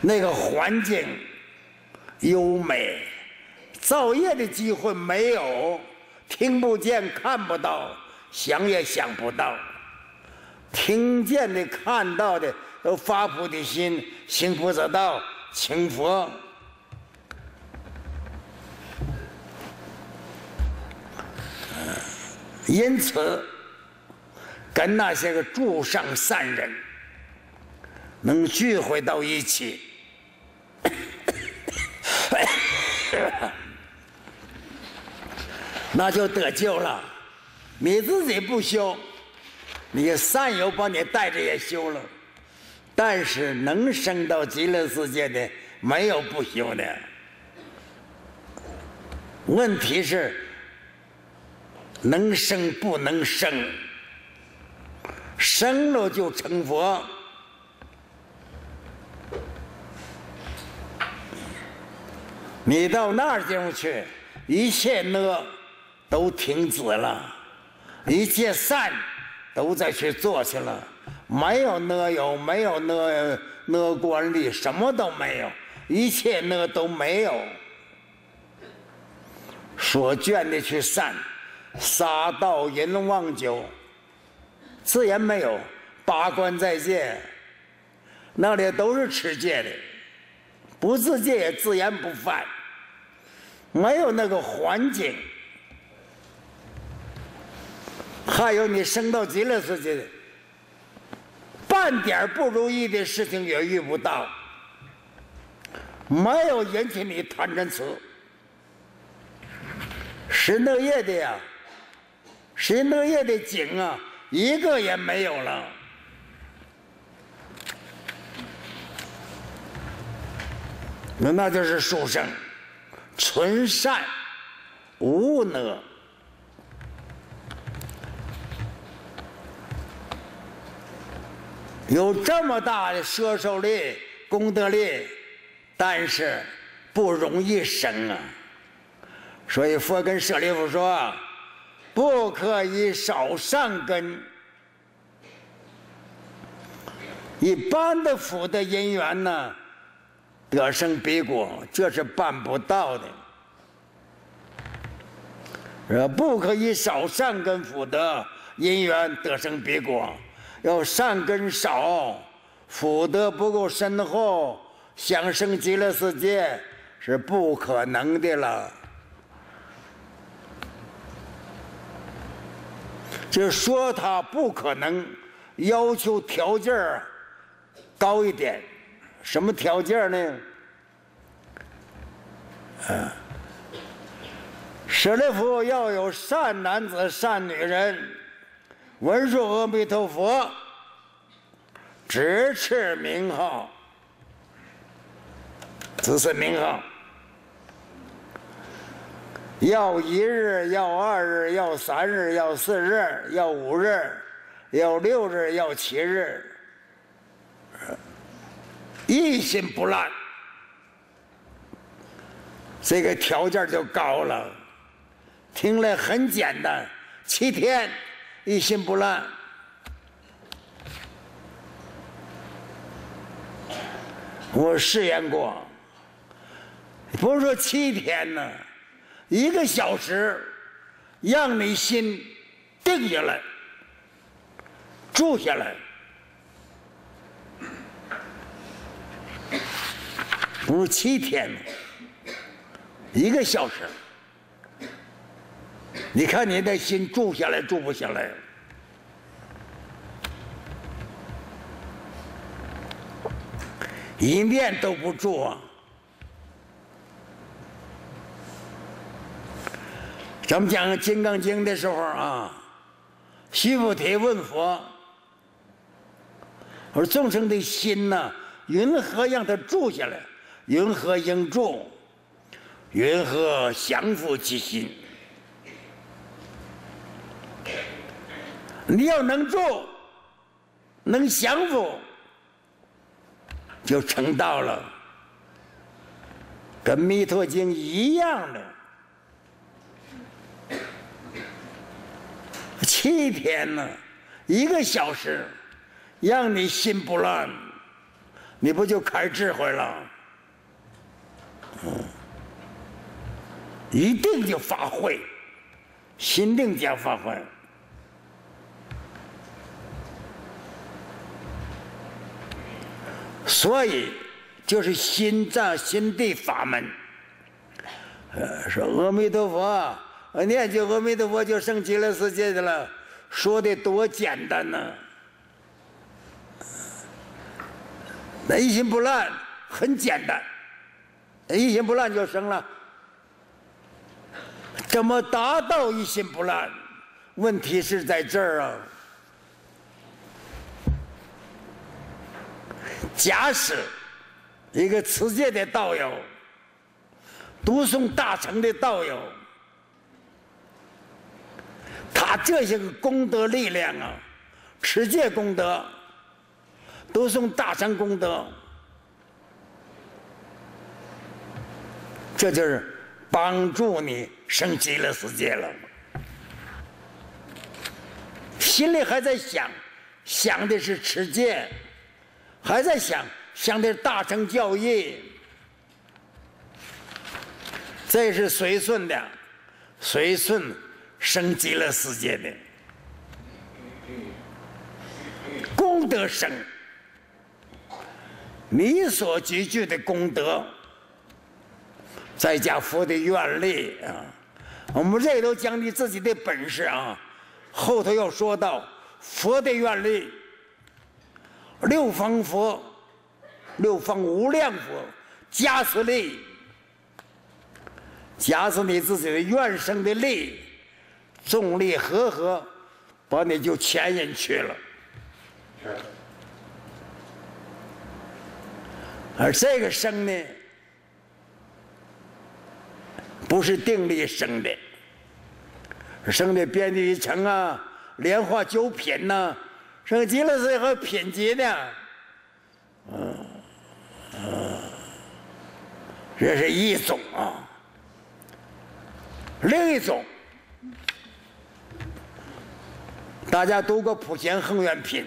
[0.00, 1.06] 那个环境
[2.20, 3.06] 优美。
[3.78, 5.78] 造业的机会没有，
[6.26, 7.94] 听不见、看不到，
[8.32, 9.54] 想也想不到。
[10.72, 15.20] 听见的、看到的，都发菩提心，行菩萨道，
[15.52, 16.30] 请佛。
[22.66, 23.44] 因此，
[24.74, 26.70] 跟那些个诸上善人
[28.20, 29.80] 能聚会到一起。
[35.96, 37.00] 那就得救了，
[37.78, 38.96] 你自己不修，
[39.92, 42.00] 你善友把你带着也修了，
[42.96, 45.48] 但是能升到极乐世界的
[45.80, 46.98] 没有不修的。
[49.46, 50.48] 问题是
[52.02, 53.64] 能生不能生，
[55.44, 57.02] 生了就成佛，
[62.64, 64.04] 你到那地方去，
[64.46, 65.38] 一切呢？
[66.08, 67.34] 都停止了，
[68.06, 68.90] 一切善
[69.52, 70.82] 都在去做去了，
[71.26, 75.50] 没有呢有，没有呢呢观力，什么都没有，
[75.88, 77.34] 一切呢都没有。
[79.76, 81.14] 所眷的去善，
[81.78, 83.64] 杀盗淫妄酒，
[84.84, 85.58] 自然没有。
[86.06, 87.18] 八关在戒，
[88.34, 89.70] 那里都是持戒的，
[90.78, 92.44] 不自戒也自然不犯，
[93.72, 95.16] 没有那个环境。
[98.26, 100.02] 还有你升到极乐世界的，
[101.66, 104.28] 半点不如意的事情也遇不到，
[106.06, 107.82] 没有引起你贪嗔痴，
[110.28, 111.34] 十那夜的呀，
[112.54, 113.98] 十那夜的景啊，
[114.34, 115.64] 一个也没有了，
[121.16, 122.26] 那那就是书生，
[123.16, 124.02] 纯善
[124.98, 125.78] 无呢。
[131.86, 133.96] 有这么大的摄受力、
[134.28, 135.06] 功德力，
[135.76, 136.42] 但是
[136.92, 138.18] 不容易生啊。
[139.46, 141.14] 所以佛跟舍利弗说
[141.94, 144.20] ：“不可以少善根。
[147.40, 149.54] 一般的福德因缘呢，
[150.50, 153.04] 得生彼果，这是办不到的。
[155.88, 158.26] 呃，不可以少善根福德
[158.56, 160.12] 因缘得生彼果。”
[160.62, 162.18] 要善根少，
[162.68, 164.58] 福德不够深厚，
[164.96, 166.58] 想生极乐世界
[166.98, 168.72] 是不可能的了。
[173.34, 175.04] 就说他不可能，
[175.56, 177.04] 要求条件儿
[177.98, 178.62] 高一点，
[179.24, 180.36] 什么条件呢？
[182.86, 183.12] 啊，
[184.86, 187.98] 舍利弗要有善男子、善女人。
[189.00, 190.48] 文殊阿弥陀佛，
[192.06, 193.68] 只持名号，
[195.96, 196.80] 只是名号。
[199.60, 204.10] 要一日，要二日，要三日，要四日，要五日，
[204.70, 206.44] 要六日，要七日，
[209.06, 210.10] 一心不乱，
[212.82, 214.50] 这个条件就高了。
[215.54, 216.84] 听来很简单，
[217.24, 217.88] 七天
[218.44, 219.22] 一心不乱。
[224.52, 225.62] 我试验过，
[227.20, 228.50] 不是说七天呢，
[229.28, 230.40] 一个小时，
[231.20, 232.22] 让你心
[232.82, 233.40] 定下来，
[235.12, 235.74] 住下来，
[240.66, 241.50] 不是七天，
[243.12, 243.88] 一个小时，
[246.12, 248.30] 你看你的心住下来，住不下来。
[254.16, 255.60] 一念都不住啊！
[260.46, 262.52] 咱们讲《金刚经》的时候啊，
[263.50, 264.78] 须菩提问佛
[266.92, 268.30] ：“我说众生的心呐，
[268.66, 270.20] 云何让它住下来？
[270.66, 271.90] 云何应住？
[272.92, 274.90] 云何降伏其心？
[278.86, 279.58] 你要能住，
[281.04, 281.90] 能降伏。”
[283.82, 284.82] 就成道了，
[286.82, 288.73] 跟《弥陀经》一样的。
[293.04, 293.86] 七天呢，
[294.46, 295.46] 一个小时，
[296.20, 297.46] 让你心不乱，
[298.58, 299.94] 你不就开智慧了？
[301.84, 302.02] 嗯，
[303.90, 305.20] 一定就发挥，
[306.16, 307.36] 心定将发挥。
[313.46, 314.14] 所以，
[314.66, 316.82] 就是心藏心地法门。
[318.32, 319.98] 呃，说阿弥陀佛，
[320.42, 322.88] 念句阿弥陀佛就升极乐世界去了，
[323.30, 324.92] 说的多简单呢。
[328.48, 329.30] 那一心不乱
[329.68, 330.42] 很简单，
[331.48, 332.66] 一心不乱就生了。
[334.88, 336.68] 怎么达到一心不乱？
[337.36, 338.74] 问题是在这儿啊。
[343.16, 343.76] 假使
[344.72, 346.12] 一个持戒的道友，
[347.64, 349.18] 读诵大乘的道友，
[352.36, 354.12] 这些个功德力量啊，
[354.82, 355.84] 持戒功德，
[357.12, 358.46] 读诵大乘功德，
[362.36, 362.96] 这就是
[363.30, 365.68] 帮助你升极乐世界了。
[368.58, 369.70] 心里还在想，
[370.24, 371.68] 想的是持戒。
[372.66, 373.22] 还在想
[373.54, 375.18] 想的是大乘教义，
[378.08, 379.22] 这是随顺的，
[380.00, 380.74] 随顺
[381.24, 382.52] 升极乐世界的
[385.74, 386.50] 功德生，
[388.68, 390.62] 你所积聚的功德，
[392.36, 394.20] 再加佛的愿力啊，
[394.92, 397.18] 我们这都讲你自己的本事啊，
[397.72, 398.86] 后头要说到
[399.18, 400.30] 佛的愿力。
[401.84, 402.82] 六方佛，
[403.78, 404.80] 六方无量佛，
[405.50, 406.38] 加持力，
[408.36, 410.60] 加持你自己的愿生的力，
[411.44, 412.66] 重力和合，
[413.28, 414.74] 把你就牵引去了。
[419.36, 420.44] 而这个生呢，
[423.48, 424.78] 不是定力生的，
[426.30, 427.84] 生的遍地一层啊，
[428.18, 429.56] 莲花九品呐。
[430.04, 431.76] 升极乐世界和品级呢？
[433.12, 433.46] 嗯，
[436.38, 437.66] 这是一种啊。
[439.62, 440.22] 另一种，
[443.50, 445.24] 大家读过《普贤恒愿品》，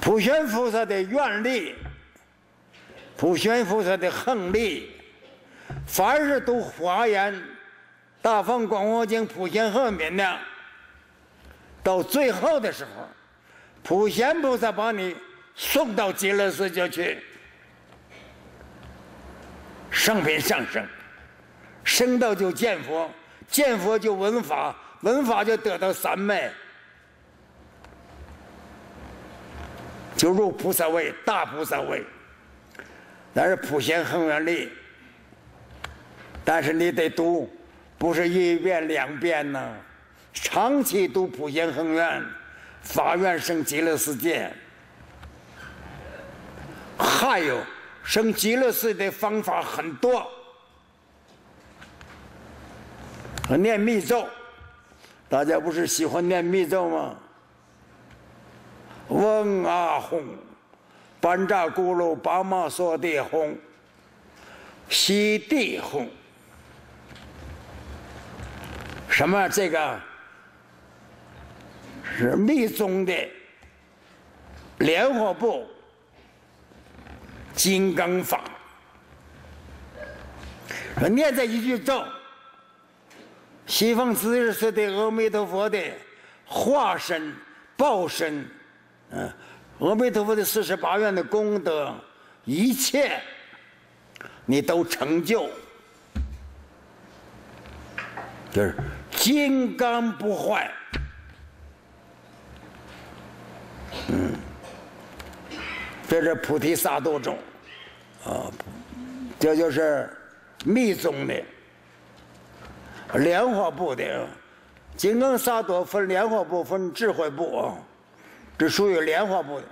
[0.00, 1.74] 普贤菩萨的愿力，
[3.16, 4.90] 普贤菩萨的恒力，
[5.86, 7.32] 凡是读《华严》
[8.20, 10.38] 《大放广佛经》《普贤恒愿品》的。
[11.82, 12.90] 到最后的时候，
[13.82, 15.16] 普贤菩萨把你
[15.54, 17.18] 送到极乐世界去，
[19.90, 20.86] 上品上升，
[21.82, 23.10] 升到就见佛，
[23.48, 24.74] 见佛就闻法，
[25.04, 26.50] 闻法就得到三昧，
[30.16, 32.02] 就入菩萨位，大菩萨位。
[33.34, 34.70] 那是普贤恒愿力，
[36.42, 37.54] 但是你得读，
[37.98, 39.76] 不是一遍两遍呢。
[40.32, 42.24] 长期读普贤恒愿，
[42.80, 44.50] 发愿生极乐世界，
[46.96, 47.60] 还有
[48.02, 50.26] 生极乐世界的方法很多，
[53.58, 54.26] 念密咒，
[55.28, 57.16] 大家不是喜欢念密咒吗？
[59.08, 60.22] 嗡啊吽，
[61.20, 63.54] 班扎咕噜巴玛梭地吽，
[64.88, 66.06] 西地吽。
[69.08, 69.48] 什么？
[69.48, 70.00] 这个
[72.02, 73.12] 是密宗的
[74.78, 75.66] 莲花部
[77.54, 78.40] 金刚法。
[81.10, 82.04] 念这一句咒。
[83.66, 85.78] 西方知识是对阿弥陀佛的
[86.44, 87.34] 化身、
[87.76, 88.46] 报身，
[89.10, 89.32] 嗯，
[89.78, 91.94] 阿弥陀佛的四十八愿的功德，
[92.44, 93.20] 一切
[94.44, 95.48] 你都成就，
[98.50, 98.76] 就是
[99.10, 100.70] 金刚不坏，
[104.08, 104.34] 嗯，
[106.06, 107.38] 这是菩提萨埵种，
[108.24, 108.52] 啊，
[109.40, 110.14] 这就是
[110.66, 111.42] 密宗的。
[113.14, 114.26] 莲花部的
[114.96, 117.76] 金刚萨埵分莲花部分智慧部啊，
[118.58, 119.66] 这属于莲花部的。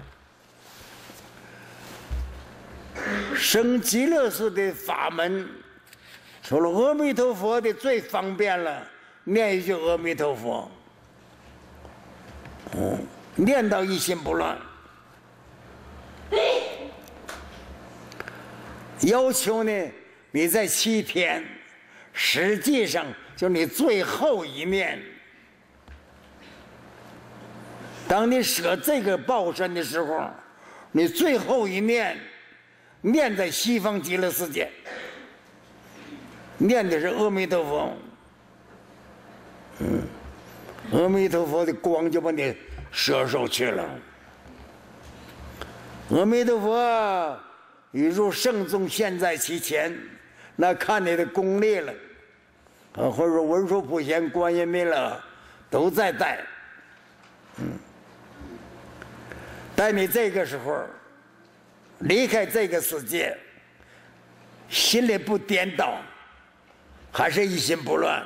[3.34, 5.48] 生极乐寺的法门，
[6.42, 8.86] 除了阿弥陀佛的最方便了，
[9.24, 10.70] 念一句阿弥陀佛，
[12.76, 14.56] 嗯，念到一心不乱。
[19.00, 19.90] 要求呢，
[20.30, 21.44] 你在七天，
[22.12, 23.04] 实际上。
[23.42, 25.02] 就你最后一念，
[28.06, 30.30] 当你舍这个报身的时候，
[30.92, 32.16] 你最后一念，
[33.00, 34.70] 念在西方极乐世界，
[36.56, 37.96] 念的是阿弥陀佛，
[39.80, 40.02] 嗯，
[40.92, 42.56] 阿弥陀佛的光就把你
[42.92, 43.84] 摄受去了。
[46.10, 47.40] 阿弥陀佛，
[47.90, 49.92] 宇如圣宗现在其前，
[50.54, 51.92] 那看你的功力了。
[52.94, 55.18] 啊，或者说文殊普贤、观音弥勒
[55.70, 56.40] 都在带，
[57.56, 57.72] 嗯，
[59.74, 60.84] 带你这个时候
[62.00, 63.34] 离开这个世界，
[64.68, 66.02] 心里不颠倒，
[67.10, 68.22] 还是一心不乱，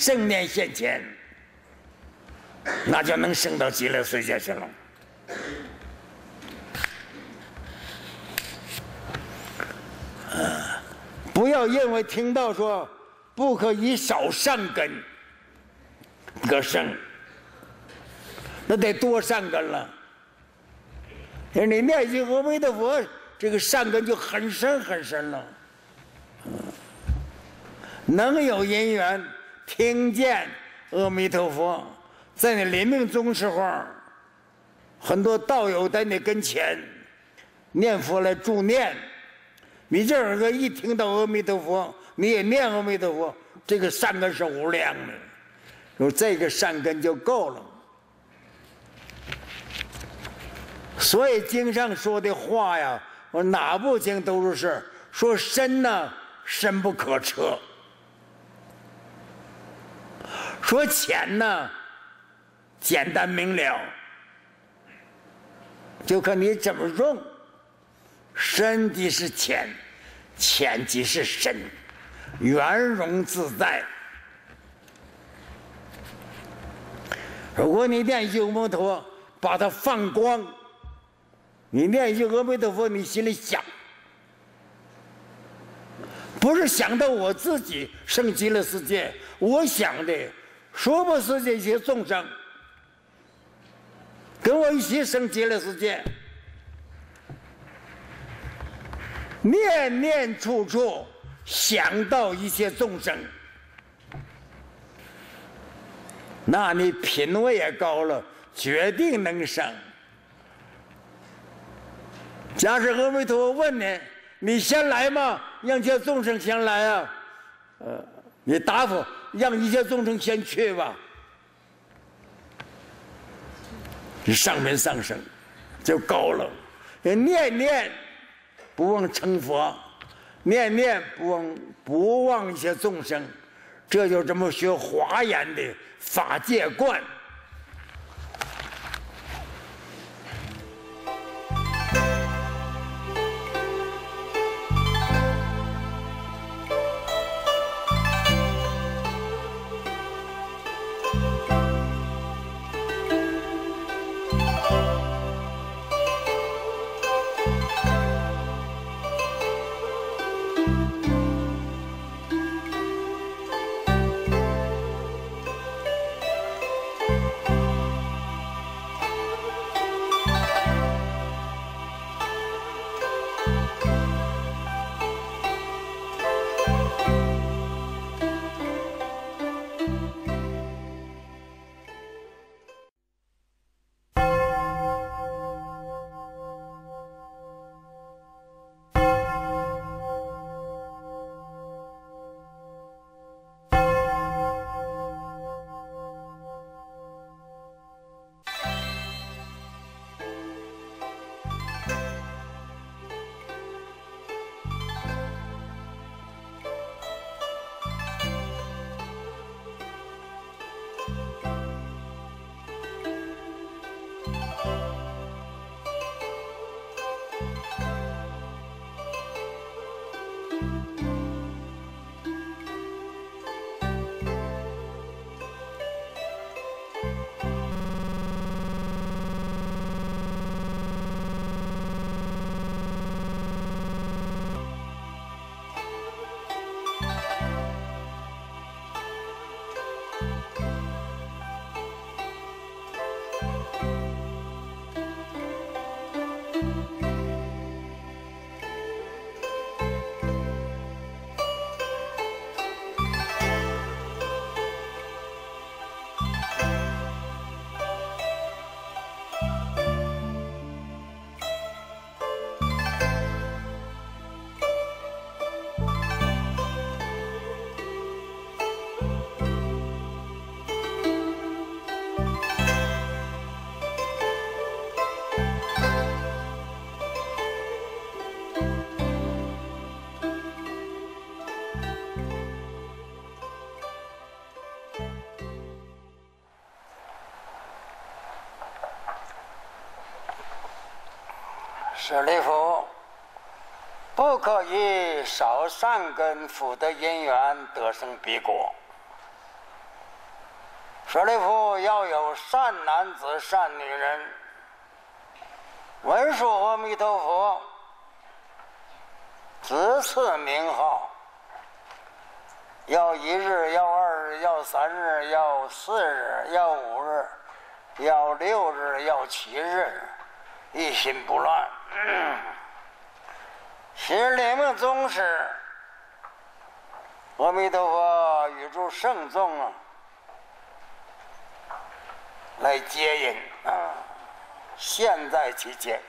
[0.00, 1.02] 正念现前，
[2.86, 4.68] 那就能升到极乐世界去了。
[11.34, 12.88] 不要因为听到说。
[13.34, 14.90] 不可以少善根
[16.48, 16.94] 得生，
[18.66, 19.88] 那得多善根了。
[21.52, 23.02] 你念一阿弥陀佛，
[23.38, 25.44] 这个善根就很深很深了。
[28.04, 29.24] 能有因缘
[29.66, 30.46] 听见
[30.90, 31.86] 阿弥陀佛，
[32.34, 33.82] 在你临命终时候，
[35.00, 36.78] 很多道友在你跟前
[37.72, 38.94] 念佛来助念，
[39.88, 41.94] 你这耳朵一听到阿弥陀佛。
[42.14, 43.34] 你也念阿弥陀佛，
[43.66, 45.12] 这个善根是无量的，
[45.98, 47.62] 有这个善根就够了。
[50.98, 56.12] 所以经上说的话呀，我哪部经都是是说深呢，
[56.44, 57.58] 深不可测；
[60.62, 61.70] 说浅呢，
[62.78, 63.80] 简单明了，
[66.06, 67.20] 就看你怎么用。
[68.34, 69.68] 深即是浅，
[70.36, 71.56] 浅即是深。
[72.42, 73.84] 圆融自在。
[77.56, 79.04] 如果你念阿弥陀佛，
[79.40, 80.44] 把它放光，
[81.70, 83.62] 你念阿弥陀佛，你心里想，
[86.40, 90.12] 不是想到我自己升极乐世界，我想的，
[90.74, 92.26] 殊不是这些众生，
[94.42, 96.02] 跟我一起升极乐世界，
[99.42, 101.06] 念念处处。
[101.44, 103.16] 想到一切众生，
[106.44, 108.22] 那你品位也高了，
[108.54, 109.64] 决定能生。
[112.56, 114.00] 假使阿弥陀佛问你，
[114.38, 115.40] 你先来吗？
[115.62, 117.14] 让一切众生先来啊？
[117.78, 118.04] 呃，
[118.44, 120.94] 你答复让一切众生先去吧。
[124.24, 125.18] 你上面上升
[125.82, 126.48] 就高了，
[127.02, 127.90] 念念
[128.76, 129.76] 不忘成佛。
[130.44, 133.22] 念念不忘不忘一些众生，
[133.88, 135.62] 这就这么学华严的
[135.98, 137.00] 法界观。
[292.12, 292.86] 舍利弗，
[294.14, 298.70] 不可以少善根福德因缘得生彼国。
[301.06, 304.20] 舍利弗要有善男子、善女人，
[306.02, 307.62] 文殊阿弥陀佛，
[309.62, 311.08] 自赐名号。
[312.88, 317.26] 要一日，要二日，要三日，要四日，要五日，
[318.00, 320.02] 要六日，要七日，
[320.72, 321.66] 一心不乱。
[323.94, 325.50] 是你们宗师，
[327.36, 329.72] 阿弥陀佛，宇宙圣众啊！
[332.60, 333.36] 来接引
[333.70, 333.90] 啊！
[334.76, 336.00] 现在去接。